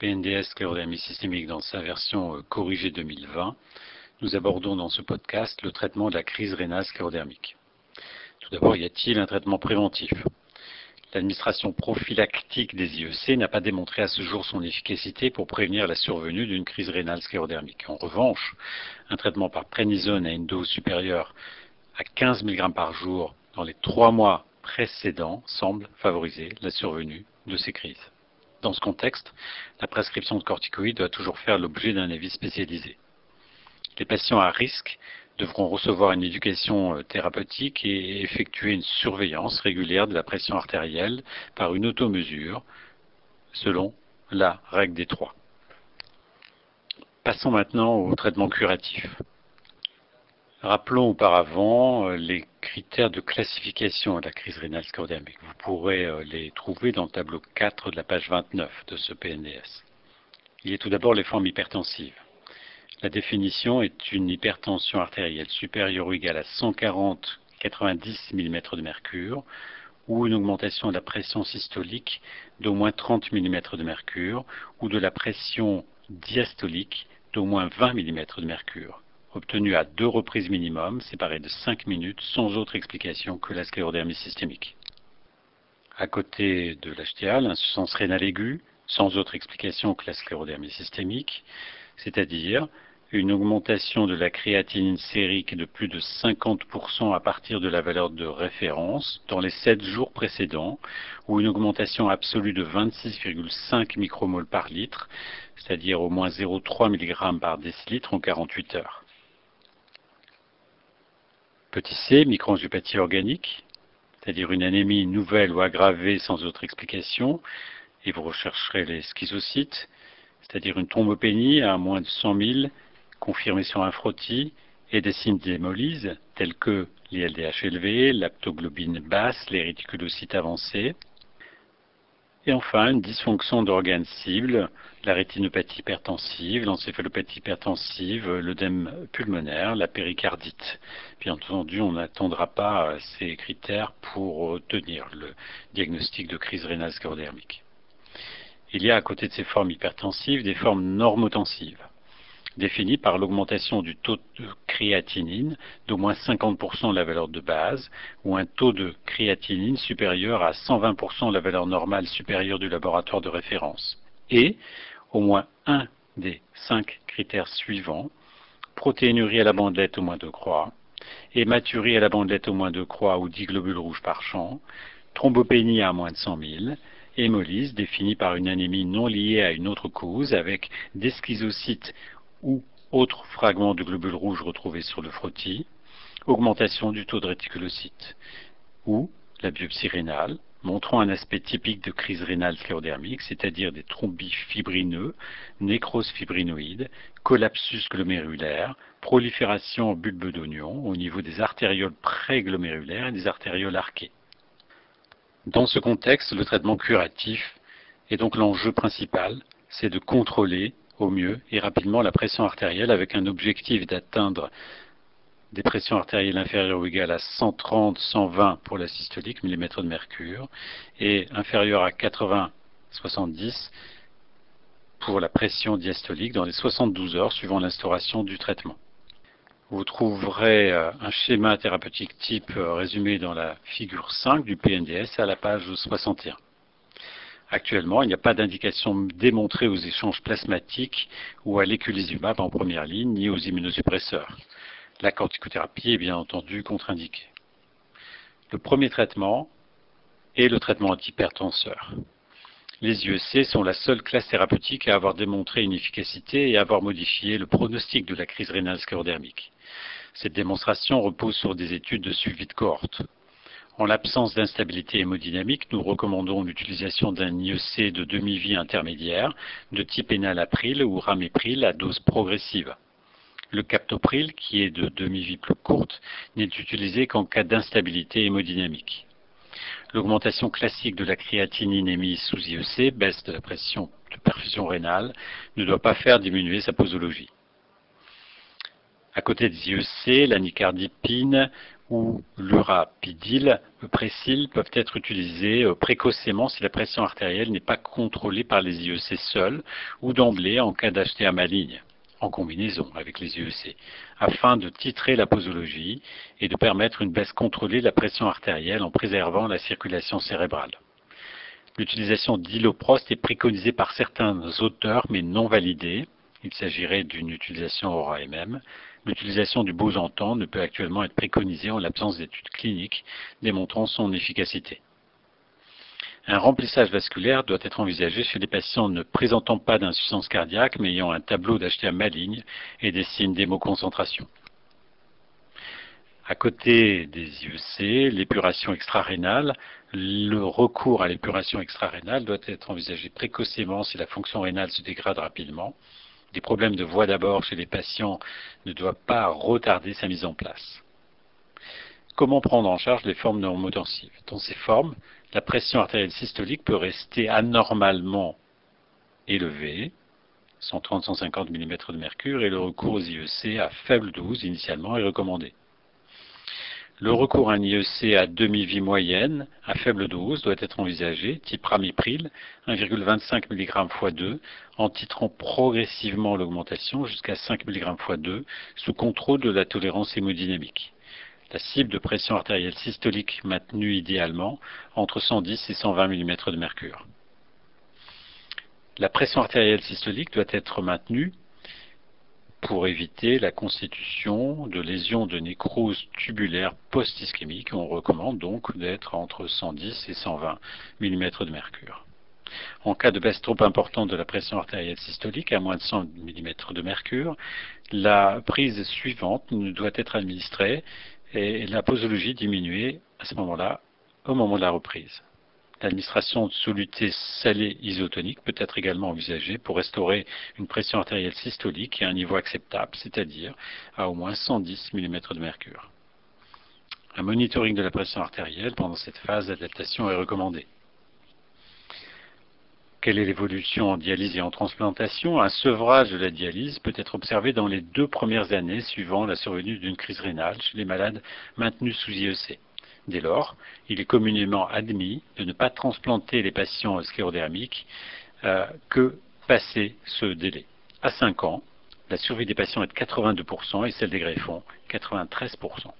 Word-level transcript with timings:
PNDS 0.00 0.44
sclérodermie 0.50 0.98
systémique 0.98 1.46
dans 1.46 1.60
sa 1.60 1.80
version 1.80 2.36
euh, 2.36 2.42
corrigée 2.48 2.90
2020, 2.90 3.54
nous 4.22 4.34
abordons 4.34 4.74
dans 4.74 4.88
ce 4.88 5.02
podcast 5.02 5.60
le 5.62 5.72
traitement 5.72 6.08
de 6.08 6.14
la 6.14 6.22
crise 6.22 6.54
rénale 6.54 6.84
sclérodermique. 6.84 7.56
Tout 8.40 8.50
d'abord, 8.50 8.76
y 8.76 8.84
a-t-il 8.84 9.18
un 9.18 9.26
traitement 9.26 9.58
préventif? 9.58 10.10
L'administration 11.12 11.72
prophylactique 11.72 12.76
des 12.76 13.00
IEC 13.00 13.36
n'a 13.36 13.48
pas 13.48 13.60
démontré 13.60 14.02
à 14.02 14.06
ce 14.06 14.22
jour 14.22 14.44
son 14.44 14.62
efficacité 14.62 15.30
pour 15.30 15.48
prévenir 15.48 15.88
la 15.88 15.96
survenue 15.96 16.46
d'une 16.46 16.64
crise 16.64 16.88
rénale 16.88 17.20
sclérodermique. 17.20 17.84
En 17.88 17.96
revanche, 17.96 18.54
un 19.08 19.16
traitement 19.16 19.50
par 19.50 19.64
prénisone 19.64 20.24
à 20.24 20.30
une 20.30 20.46
dose 20.46 20.68
supérieure 20.68 21.34
à 21.98 22.04
15 22.04 22.44
mg 22.44 22.72
par 22.72 22.92
jour 22.92 23.34
dans 23.54 23.64
les 23.64 23.74
trois 23.74 24.12
mois 24.12 24.46
précédents 24.62 25.42
semble 25.46 25.88
favoriser 25.96 26.50
la 26.62 26.70
survenue 26.70 27.24
de 27.48 27.56
ces 27.56 27.72
crises. 27.72 28.10
Dans 28.62 28.72
ce 28.72 28.80
contexte, 28.80 29.34
la 29.80 29.88
prescription 29.88 30.38
de 30.38 30.44
corticoïdes 30.44 30.98
doit 30.98 31.08
toujours 31.08 31.40
faire 31.40 31.58
l'objet 31.58 31.92
d'un 31.92 32.10
avis 32.10 32.30
spécialisé. 32.30 32.96
Les 33.98 34.04
patients 34.04 34.38
à 34.38 34.50
risque 34.50 34.98
devront 35.40 35.68
recevoir 35.68 36.12
une 36.12 36.22
éducation 36.22 36.96
euh, 36.96 37.02
thérapeutique 37.02 37.84
et 37.84 38.22
effectuer 38.22 38.72
une 38.72 38.82
surveillance 38.82 39.60
régulière 39.60 40.06
de 40.06 40.14
la 40.14 40.22
pression 40.22 40.56
artérielle 40.56 41.22
par 41.54 41.74
une 41.74 41.86
automesure 41.86 42.62
selon 43.52 43.94
la 44.30 44.60
règle 44.70 44.94
des 44.94 45.06
trois. 45.06 45.34
Passons 47.24 47.50
maintenant 47.50 47.96
au 47.96 48.14
traitement 48.14 48.48
curatif. 48.48 49.06
Rappelons 50.62 51.08
auparavant 51.10 52.08
euh, 52.08 52.16
les 52.16 52.44
critères 52.60 53.10
de 53.10 53.20
classification 53.20 54.20
de 54.20 54.26
la 54.26 54.32
crise 54.32 54.58
rénale 54.58 54.84
sclérodermique. 54.84 55.38
Vous 55.40 55.54
pourrez 55.58 56.04
euh, 56.04 56.22
les 56.24 56.50
trouver 56.50 56.92
dans 56.92 57.04
le 57.04 57.10
tableau 57.10 57.40
4 57.54 57.90
de 57.90 57.96
la 57.96 58.04
page 58.04 58.28
29 58.28 58.70
de 58.88 58.96
ce 58.96 59.14
PNDS. 59.14 59.84
Il 60.64 60.70
y 60.70 60.74
a 60.74 60.78
tout 60.78 60.90
d'abord 60.90 61.14
les 61.14 61.24
formes 61.24 61.46
hypertensives. 61.46 62.14
La 63.02 63.08
définition 63.08 63.80
est 63.80 64.12
une 64.12 64.28
hypertension 64.28 65.00
artérielle 65.00 65.48
supérieure 65.48 66.08
ou 66.08 66.12
égale 66.12 66.36
à 66.36 66.42
140-90 66.42 68.34
mm 68.34 68.76
de 68.76 68.82
mercure 68.82 69.42
ou 70.06 70.26
une 70.26 70.34
augmentation 70.34 70.88
de 70.88 70.94
la 70.94 71.00
pression 71.00 71.42
systolique 71.42 72.20
d'au 72.60 72.74
moins 72.74 72.92
30 72.92 73.32
mm 73.32 73.60
de 73.72 73.82
mercure 73.82 74.44
ou 74.80 74.90
de 74.90 74.98
la 74.98 75.10
pression 75.10 75.84
diastolique 76.10 77.06
d'au 77.32 77.46
moins 77.46 77.68
20 77.78 77.94
mm 77.94 78.26
de 78.36 78.44
mercure 78.44 79.02
obtenu 79.32 79.76
à 79.76 79.84
deux 79.84 80.06
reprises 80.06 80.50
minimum, 80.50 81.00
séparé 81.00 81.38
de 81.38 81.48
5 81.48 81.86
minutes, 81.86 82.20
sans 82.20 82.56
autre 82.58 82.74
explication 82.74 83.38
que 83.38 83.54
la 83.54 83.64
sclérodermie 83.64 84.14
systémique. 84.14 84.76
À 85.96 86.06
côté 86.06 86.74
de 86.82 86.90
l'HTA, 86.90 87.40
l'insuffisance 87.40 87.94
rénale 87.94 88.24
aiguë, 88.24 88.60
sans 88.86 89.16
autre 89.16 89.34
explication 89.34 89.94
que 89.94 90.06
la 90.06 90.14
sclérodermie 90.14 90.70
systémique, 90.70 91.44
c'est-à-dire 91.96 92.68
une 93.12 93.32
augmentation 93.32 94.06
de 94.06 94.14
la 94.14 94.30
créatinine 94.30 94.96
sérique 94.96 95.56
de 95.56 95.64
plus 95.64 95.88
de 95.88 95.98
50% 95.98 97.12
à 97.12 97.18
partir 97.18 97.60
de 97.60 97.68
la 97.68 97.80
valeur 97.80 98.10
de 98.10 98.24
référence 98.24 99.20
dans 99.26 99.40
les 99.40 99.50
7 99.50 99.82
jours 99.82 100.12
précédents, 100.12 100.78
ou 101.26 101.40
une 101.40 101.48
augmentation 101.48 102.08
absolue 102.08 102.52
de 102.52 102.64
26,5 102.64 103.98
micromoles 103.98 104.46
par 104.46 104.68
litre, 104.68 105.08
c'est-à-dire 105.56 106.00
au 106.00 106.08
moins 106.08 106.28
0,3 106.28 106.88
mg 106.88 107.40
par 107.40 107.58
décilitre 107.58 108.14
en 108.14 108.20
48 108.20 108.76
heures. 108.76 109.04
Petit 111.72 111.94
c, 111.94 112.24
microangiopathie 112.24 112.98
organique, 112.98 113.64
c'est-à-dire 114.20 114.52
une 114.52 114.62
anémie 114.62 115.06
nouvelle 115.06 115.52
ou 115.52 115.60
aggravée 115.60 116.20
sans 116.20 116.44
autre 116.44 116.62
explication, 116.62 117.40
et 118.04 118.12
vous 118.12 118.22
rechercherez 118.22 118.84
les 118.84 119.02
schizocytes, 119.02 119.88
c'est-à-dire 120.42 120.78
une 120.78 120.86
thrombopénie 120.86 121.60
à 121.60 121.76
moins 121.76 122.00
de 122.00 122.06
100 122.06 122.36
000, 122.36 122.70
confirmée 123.20 123.62
sur 123.62 123.82
un 123.82 123.92
frottis, 123.92 124.52
et 124.92 125.00
des 125.00 125.12
signes 125.12 125.38
d'hémolyse, 125.38 126.16
tels 126.34 126.54
que 126.54 126.88
l'ILDH 127.12 127.64
élevé, 127.64 128.12
l'aptoglobine 128.12 128.98
basse, 128.98 129.48
les 129.50 129.62
réticulocytes 129.62 130.34
avancés, 130.34 130.96
et 132.46 132.54
enfin, 132.54 132.90
une 132.90 133.02
dysfonction 133.02 133.62
d'organes 133.62 134.06
cibles, 134.06 134.70
la 135.04 135.12
rétinopathie 135.12 135.80
hypertensive, 135.80 136.64
l'encéphalopathie 136.64 137.38
hypertensive, 137.38 138.30
l'œdème 138.38 139.08
pulmonaire, 139.12 139.76
la 139.76 139.86
péricardite. 139.88 140.80
Bien 141.20 141.34
entendu, 141.34 141.82
on 141.82 141.92
n'attendra 141.92 142.46
pas 142.46 142.96
ces 142.98 143.36
critères 143.36 143.92
pour 144.00 144.58
tenir 144.68 145.06
le 145.12 145.34
diagnostic 145.74 146.28
de 146.28 146.38
crise 146.38 146.64
rénale 146.64 146.92
sclérodermique. 146.92 147.62
Il 148.72 148.82
y 148.84 148.90
a 148.90 148.96
à 148.96 149.02
côté 149.02 149.28
de 149.28 149.32
ces 149.32 149.44
formes 149.44 149.70
hypertensives 149.70 150.42
des 150.42 150.54
formes 150.54 150.82
normotensives 150.82 151.89
définie 152.56 152.96
par 152.96 153.18
l'augmentation 153.18 153.82
du 153.82 153.96
taux 153.96 154.16
de 154.16 154.46
créatinine 154.66 155.56
d'au 155.88 155.96
moins 155.96 156.14
50% 156.14 156.90
de 156.90 156.94
la 156.94 157.04
valeur 157.04 157.28
de 157.28 157.40
base 157.40 157.90
ou 158.24 158.36
un 158.36 158.46
taux 158.46 158.72
de 158.72 158.94
créatinine 159.06 159.76
supérieur 159.76 160.42
à 160.42 160.52
120% 160.52 161.28
de 161.28 161.34
la 161.34 161.40
valeur 161.40 161.66
normale 161.66 162.06
supérieure 162.06 162.58
du 162.58 162.68
laboratoire 162.68 163.22
de 163.22 163.28
référence. 163.28 163.98
Et 164.30 164.56
au 165.12 165.20
moins 165.20 165.46
un 165.66 165.86
des 166.16 166.40
cinq 166.54 167.00
critères 167.06 167.48
suivants, 167.48 168.10
protéinurie 168.74 169.40
à 169.40 169.44
la 169.44 169.52
bandelette 169.52 169.98
au 169.98 170.02
moins 170.02 170.16
deux 170.16 170.30
croix, 170.30 170.72
hématurie 171.34 171.96
à 171.96 172.00
la 172.00 172.08
bandelette 172.08 172.48
au 172.48 172.54
moins 172.54 172.70
deux 172.70 172.84
croix 172.84 173.18
ou 173.18 173.28
10 173.28 173.46
globules 173.46 173.78
rouges 173.78 174.02
par 174.02 174.22
champ, 174.22 174.60
thrombopénie 175.14 175.82
à 175.82 175.92
moins 175.92 176.10
de 176.10 176.16
100 176.16 176.38
000, 176.38 176.76
hémolyse 177.16 177.74
définie 177.74 178.14
par 178.14 178.36
une 178.36 178.48
anémie 178.48 178.84
non 178.84 179.06
liée 179.06 179.42
à 179.42 179.52
une 179.52 179.68
autre 179.68 179.88
cause 179.88 180.34
avec 180.34 180.70
des 180.94 181.10
schizocytes 181.10 181.92
ou 182.42 182.62
autres 182.92 183.24
fragments 183.26 183.74
de 183.74 183.82
globules 183.82 184.14
rouges 184.14 184.42
retrouvés 184.42 184.82
sur 184.82 185.02
le 185.02 185.10
frottis, 185.10 185.66
augmentation 186.26 186.92
du 186.92 187.06
taux 187.06 187.20
de 187.20 187.26
réticulocytes, 187.26 188.16
ou 188.86 189.10
la 189.42 189.50
biopsie 189.50 189.88
rénale, 189.88 190.38
montrant 190.62 191.00
un 191.00 191.08
aspect 191.08 191.40
typique 191.40 191.82
de 191.84 191.90
crise 191.90 192.22
rénale 192.22 192.56
sclérodermique, 192.58 193.22
c'est-à-dire 193.22 193.72
des 193.72 193.82
thrombis 193.82 194.32
fibrineux, 194.48 195.14
nécrose 195.60 196.10
fibrinoïde, 196.10 196.90
collapsus 197.22 197.88
glomérulaire, 197.90 198.74
prolifération 199.00 199.90
en 199.90 199.94
bulbe 199.94 200.30
d'oignon 200.30 200.84
au 200.86 200.96
niveau 200.96 201.22
des 201.22 201.40
artérioles 201.40 201.94
préglomérulaires 202.02 203.08
et 203.08 203.12
des 203.12 203.26
artérioles 203.26 203.76
arquées. 203.76 204.10
Dans 205.46 205.66
ce 205.66 205.78
contexte, 205.78 206.32
le 206.32 206.44
traitement 206.44 206.76
curatif 206.76 207.58
est 208.10 208.18
donc 208.18 208.36
l'enjeu 208.36 208.72
principal, 208.72 209.42
c'est 209.70 209.88
de 209.88 209.98
contrôler 209.98 210.74
au 211.00 211.10
mieux 211.10 211.40
et 211.50 211.58
rapidement 211.58 212.02
la 212.02 212.12
pression 212.12 212.44
artérielle 212.44 212.90
avec 212.90 213.14
un 213.14 213.26
objectif 213.26 213.86
d'atteindre 213.86 214.50
des 215.52 215.62
pressions 215.62 215.96
artérielles 215.96 216.38
inférieures 216.38 216.78
ou 216.78 216.86
égales 216.86 217.10
à 217.10 217.16
130-120 217.16 218.58
pour 218.58 218.78
la 218.78 218.86
systolique 218.86 219.42
mm 219.42 219.68
de 219.78 219.82
mercure 219.82 220.48
et 221.00 221.26
inférieure 221.32 221.82
à 221.82 221.90
80-70 221.90 223.70
pour 225.00 225.18
la 225.18 225.28
pression 225.28 225.76
diastolique 225.76 226.32
dans 226.32 226.44
les 226.44 226.52
72 226.52 227.16
heures 227.16 227.32
suivant 227.32 227.58
l'instauration 227.58 228.22
du 228.22 228.38
traitement. 228.38 228.76
Vous 229.70 229.84
trouverez 229.84 230.72
euh, 230.72 230.90
un 231.00 231.10
schéma 231.10 231.56
thérapeutique 231.56 232.18
type 232.18 232.56
euh, 232.56 232.74
résumé 232.74 233.18
dans 233.18 233.34
la 233.34 233.56
figure 233.64 234.10
5 234.12 234.44
du 234.44 234.56
PNDS 234.56 235.18
à 235.18 235.26
la 235.26 235.36
page 235.36 235.62
61. 235.74 236.36
Actuellement, 237.52 238.02
il 238.02 238.06
n'y 238.06 238.14
a 238.14 238.18
pas 238.18 238.34
d'indication 238.34 238.94
démontrée 239.16 239.66
aux 239.66 239.76
échanges 239.76 240.22
plasmatiques 240.22 241.08
ou 241.44 241.58
à 241.58 241.64
l'éculizumab 241.64 242.40
en 242.40 242.48
première 242.48 242.84
ligne, 242.84 243.12
ni 243.12 243.28
aux 243.28 243.38
immunosuppresseurs. 243.38 244.38
La 245.00 245.10
corticothérapie 245.10 245.92
est 245.92 245.98
bien 245.98 246.16
entendu 246.16 246.62
contre-indiquée. 246.62 247.26
Le 248.52 248.58
premier 248.58 248.88
traitement 248.88 249.48
est 250.36 250.48
le 250.48 250.60
traitement 250.60 250.90
antihypertenseur. 250.90 251.92
Les 252.82 253.04
IEC 253.04 253.44
sont 253.44 253.64
la 253.64 253.74
seule 253.74 254.02
classe 254.02 254.28
thérapeutique 254.28 254.88
à 254.88 254.94
avoir 254.94 255.14
démontré 255.14 255.62
une 255.62 255.72
efficacité 255.72 256.50
et 256.50 256.56
à 256.56 256.62
avoir 256.62 256.82
modifié 256.82 257.36
le 257.36 257.46
pronostic 257.46 258.06
de 258.06 258.14
la 258.14 258.26
crise 258.26 258.50
rénale 258.50 258.78
sclérodermique. 258.78 259.52
Cette 260.14 260.32
démonstration 260.32 261.00
repose 261.00 261.36
sur 261.36 261.54
des 261.54 261.74
études 261.74 262.02
de 262.02 262.12
suivi 262.12 262.46
de 262.46 262.52
cohorte. 262.52 263.02
En 263.80 263.86
l'absence 263.86 264.34
d'instabilité 264.34 264.98
hémodynamique, 264.98 265.72
nous 265.72 265.82
recommandons 265.82 266.44
l'utilisation 266.44 267.12
d'un 267.12 267.38
IEC 267.38 267.94
de 267.94 268.04
demi-vie 268.04 268.54
intermédiaire 268.54 269.34
de 269.72 269.82
type 269.82 270.12
enalapril 270.12 270.84
ou 270.84 270.98
ramépril 271.00 271.64
à 271.64 271.72
dose 271.72 271.98
progressive. 271.98 272.74
Le 273.50 273.62
captopril, 273.62 274.34
qui 274.34 274.60
est 274.60 274.68
de 274.68 274.90
demi-vie 274.90 275.38
plus 275.38 275.54
courte, 275.54 276.02
n'est 276.36 276.44
utilisé 276.44 277.06
qu'en 277.06 277.24
cas 277.24 277.42
d'instabilité 277.42 278.26
hémodynamique. 278.26 279.06
L'augmentation 279.94 280.50
classique 280.50 280.94
de 280.94 281.04
la 281.06 281.16
créatinine 281.16 281.88
émise 281.88 282.20
sous 282.24 282.50
IEC, 282.50 282.94
baisse 282.94 283.24
de 283.24 283.32
la 283.32 283.40
pression 283.40 283.88
de 284.12 284.18
perfusion 284.18 284.66
rénale, 284.66 285.14
ne 285.56 285.64
doit 285.64 285.80
pas 285.80 285.94
faire 285.94 286.20
diminuer 286.20 286.60
sa 286.60 286.74
posologie. 286.74 287.30
À 289.14 289.22
côté 289.22 289.48
des 289.48 289.70
IEC, 289.70 290.28
la 290.28 290.38
nicardipine 290.38 291.50
ou 291.90 292.22
l'urapidil, 292.38 293.60
le 293.82 293.88
présil, 293.88 294.48
peuvent 294.54 294.70
être 294.72 294.96
utilisés 294.96 295.64
euh, 295.64 295.74
précocement 295.74 296.48
si 296.48 296.62
la 296.62 296.68
pression 296.68 297.02
artérielle 297.02 297.50
n'est 297.50 297.60
pas 297.60 297.76
contrôlée 297.76 298.44
par 298.44 298.62
les 298.62 298.86
IEC 298.86 299.18
seuls 299.32 299.62
ou 300.00 300.12
d'emblée 300.12 300.60
en 300.60 300.72
cas 300.72 300.90
d'HTA 300.90 301.32
maligne 301.32 301.82
en 302.20 302.30
combinaison 302.30 302.90
avec 302.94 303.18
les 303.18 303.38
IEC, 303.38 303.76
afin 304.18 304.56
de 304.56 304.68
titrer 304.68 305.16
la 305.16 305.26
posologie 305.26 306.02
et 306.40 306.48
de 306.48 306.56
permettre 306.56 307.02
une 307.02 307.12
baisse 307.12 307.32
contrôlée 307.32 307.80
de 307.80 307.86
la 307.86 307.92
pression 307.92 308.26
artérielle 308.26 308.82
en 308.82 308.90
préservant 308.90 309.48
la 309.48 309.58
circulation 309.58 310.20
cérébrale. 310.20 310.72
L'utilisation 311.78 312.36
d'Iloprost 312.36 313.10
est 313.10 313.16
préconisée 313.16 313.72
par 313.72 313.92
certains 313.92 314.38
auteurs 314.60 315.06
mais 315.08 315.22
non 315.22 315.46
validée. 315.46 316.06
Il 316.42 316.54
s'agirait 316.54 317.04
d'une 317.04 317.30
utilisation 317.30 317.90
hors 317.90 318.12
AMM. 318.12 318.60
L'utilisation 319.04 319.64
du 319.64 319.72
bosantan 319.72 320.36
ne 320.36 320.46
peut 320.46 320.60
actuellement 320.60 321.04
être 321.04 321.14
préconisée 321.14 321.70
en 321.70 321.78
l'absence 321.78 322.18
d'études 322.18 322.48
cliniques 322.48 323.04
démontrant 323.42 323.86
son 323.86 324.12
efficacité. 324.12 324.80
Un 326.26 326.38
remplissage 326.38 326.90
vasculaire 326.90 327.44
doit 327.44 327.58
être 327.62 327.80
envisagé 327.80 328.24
chez 328.24 328.38
les 328.38 328.46
patients 328.46 328.88
ne 328.88 329.02
présentant 329.02 329.58
pas 329.58 329.78
d'insuffisance 329.78 330.28
cardiaque 330.28 330.78
mais 330.78 330.90
ayant 330.90 331.10
un 331.10 331.20
tableau 331.20 331.58
d'HTA 331.58 331.92
maligne 331.92 332.44
et 332.80 332.92
des 332.92 333.04
signes 333.04 333.34
d'hémoconcentration. 333.34 334.26
À 336.26 336.36
côté 336.36 337.06
des 337.06 337.28
IEC, 337.44 338.12
l'épuration 338.12 338.72
extra-rénale, 338.72 339.56
le 339.92 340.44
recours 340.44 341.02
à 341.02 341.08
l'épuration 341.08 341.60
extra-rénale 341.60 342.24
doit 342.24 342.38
être 342.46 342.70
envisagé 342.70 343.08
précocement 343.08 343.82
si 343.82 343.98
la 343.98 344.06
fonction 344.06 344.42
rénale 344.42 344.70
se 344.70 344.82
dégrade 344.82 345.18
rapidement. 345.18 345.74
Des 346.32 346.40
problèmes 346.40 346.76
de 346.76 346.84
voie 346.84 347.06
d'abord 347.06 347.44
chez 347.44 347.56
les 347.56 347.66
patients 347.66 348.20
ne 348.66 348.72
doivent 348.72 349.02
pas 349.06 349.28
retarder 349.28 349.94
sa 349.94 350.08
mise 350.08 350.24
en 350.24 350.34
place. 350.34 350.82
Comment 352.16 352.40
prendre 352.40 352.68
en 352.68 352.78
charge 352.78 353.04
les 353.04 353.14
formes 353.14 353.40
normotensives 353.40 354.12
Dans 354.26 354.38
ces 354.38 354.54
formes, 354.54 354.94
la 355.32 355.40
pression 355.40 355.80
artérielle 355.80 356.10
systolique 356.10 356.64
peut 356.64 356.76
rester 356.76 357.28
anormalement 357.28 358.36
élevée, 359.26 359.92
130-150 360.60 361.50
mm 361.50 361.92
de 361.92 361.98
mercure, 361.98 362.42
et 362.42 362.50
le 362.50 362.58
recours 362.58 362.94
aux 362.94 363.00
IEC 363.00 363.58
à 363.58 363.70
faible 363.86 364.12
dose 364.12 364.44
initialement 364.44 364.96
est 364.96 365.02
recommandé. 365.02 365.54
Le 367.02 367.12
recours 367.12 367.50
à 367.50 367.54
un 367.54 367.62
IEC 367.62 368.14
à 368.14 368.26
demi-vie 368.26 368.82
moyenne, 368.82 369.46
à 369.64 369.72
faible 369.72 370.06
dose, 370.06 370.42
doit 370.42 370.56
être 370.58 370.80
envisagé, 370.80 371.38
type 371.38 371.64
ramipril, 371.64 372.30
1,25 372.68 373.44
mg 373.50 373.62
x 373.62 374.14
2, 374.14 374.38
en 374.76 374.90
titrant 374.90 375.30
progressivement 375.30 376.36
l'augmentation 376.36 377.06
jusqu'à 377.06 377.36
5 377.36 377.66
mg 377.66 377.96
x 377.98 378.18
2, 378.18 378.44
sous 378.76 378.92
contrôle 378.92 379.40
de 379.40 379.50
la 379.50 379.64
tolérance 379.64 380.14
hémodynamique. 380.14 380.92
La 381.54 381.58
cible 381.58 381.90
de 381.90 381.96
pression 381.96 382.36
artérielle 382.36 382.74
systolique 382.74 383.42
maintenue 383.44 383.94
idéalement 383.94 384.60
entre 384.94 385.20
110 385.20 385.70
et 385.70 385.74
120 385.74 386.06
mm 386.06 386.36
de 386.48 386.56
mercure. 386.56 387.06
La 388.98 389.08
pression 389.08 389.40
artérielle 389.40 389.80
systolique 389.80 390.34
doit 390.34 390.44
être 390.50 390.82
maintenue 390.82 391.32
pour 392.70 392.86
éviter 392.86 393.40
la 393.40 393.50
constitution 393.50 394.68
de 394.68 394.80
lésions 394.80 395.26
de 395.26 395.40
nécrose 395.40 396.06
tubulaire 396.16 396.72
post-ischémique. 396.92 397.70
On 397.72 397.88
recommande 397.88 398.38
donc 398.38 398.78
d'être 398.78 399.16
entre 399.16 399.48
110 399.48 400.08
et 400.08 400.14
120 400.14 400.56
mm 401.00 401.30
de 401.40 401.50
mercure. 401.50 402.06
En 402.84 402.94
cas 402.94 403.10
de 403.10 403.18
baisse 403.18 403.42
trop 403.42 403.60
importante 403.64 404.08
de 404.08 404.14
la 404.14 404.24
pression 404.24 404.56
artérielle 404.58 404.98
systolique 404.98 405.50
à 405.50 405.58
moins 405.58 405.78
de 405.78 405.82
100 405.82 406.02
mm 406.14 406.48
de 406.70 406.82
mercure, 406.82 407.36
la 407.90 408.40
prise 408.46 408.80
suivante 408.84 409.52
doit 409.52 409.90
être 409.96 410.14
administrée 410.14 410.84
et 411.34 411.66
la 411.66 411.82
posologie 411.82 412.34
diminuée 412.34 413.00
à 413.18 413.24
ce 413.24 413.34
moment-là, 413.34 413.80
au 414.26 414.36
moment 414.36 414.54
de 414.54 414.62
la 414.62 414.70
reprise. 414.70 415.24
L'administration 415.82 416.46
de 416.46 416.52
soluté 416.52 417.10
salée 417.42 417.78
isotonique 417.80 418.42
peut 418.42 418.54
être 418.58 418.76
également 418.76 419.08
envisagée 419.08 419.56
pour 419.56 419.76
restaurer 419.76 420.26
une 420.58 420.66
pression 420.66 420.98
artérielle 420.98 421.34
systolique 421.34 422.02
à 422.02 422.08
un 422.08 422.12
niveau 422.12 422.36
acceptable, 422.36 422.90
c'est-à-dire 422.94 423.54
à 423.96 424.08
au 424.10 424.14
moins 424.14 424.34
110 424.34 424.92
mm 424.92 425.20
de. 425.20 425.50
Un 427.16 427.22
monitoring 427.22 427.74
de 427.74 427.82
la 427.82 427.90
pression 427.90 428.20
artérielle 428.20 428.74
pendant 428.74 428.94
cette 428.94 429.16
phase 429.18 429.46
d'adaptation 429.46 430.10
est 430.10 430.16
recommandé. 430.16 430.66
Quelle 433.00 433.18
est 433.18 433.24
l'évolution 433.24 433.92
en 433.92 433.96
dialyse 433.96 434.36
et 434.36 434.42
en 434.42 434.50
transplantation? 434.50 435.40
Un 435.40 435.48
sevrage 435.48 436.10
de 436.10 436.18
la 436.18 436.30
dialyse 436.30 436.78
peut 436.80 436.92
être 436.96 437.14
observé 437.14 437.54
dans 437.54 437.66
les 437.66 437.80
deux 437.80 438.06
premières 438.06 438.52
années 438.52 438.82
suivant 438.82 439.24
la 439.24 439.36
survenue 439.36 439.78
d'une 439.78 439.96
crise 439.96 440.20
rénale 440.20 440.60
chez 440.60 440.76
les 440.76 440.84
malades 440.84 441.22
maintenus 441.56 441.96
sous 441.96 442.10
IEC. 442.10 442.58
Dès 443.08 443.20
lors, 443.20 443.56
il 443.88 444.00
est 444.00 444.04
communément 444.04 444.66
admis 444.68 445.22
de 445.36 445.44
ne 445.44 445.52
pas 445.52 445.70
transplanter 445.70 446.42
les 446.42 446.52
patients 446.52 447.02
sclérodermiques 447.02 447.86
euh, 448.44 448.66
que 448.88 449.16
passé 449.48 449.96
ce 450.04 450.26
délai. 450.26 450.64
À 451.02 451.10
5 451.10 451.44
ans, 451.44 451.62
la 452.10 452.16
survie 452.16 452.46
des 452.46 452.54
patients 452.54 452.82
est 452.82 452.88
de 452.88 452.92
82% 452.92 453.86
et 453.86 453.90
celle 453.92 454.10
des 454.10 454.20
greffons 454.20 454.62
93%. 454.90 455.92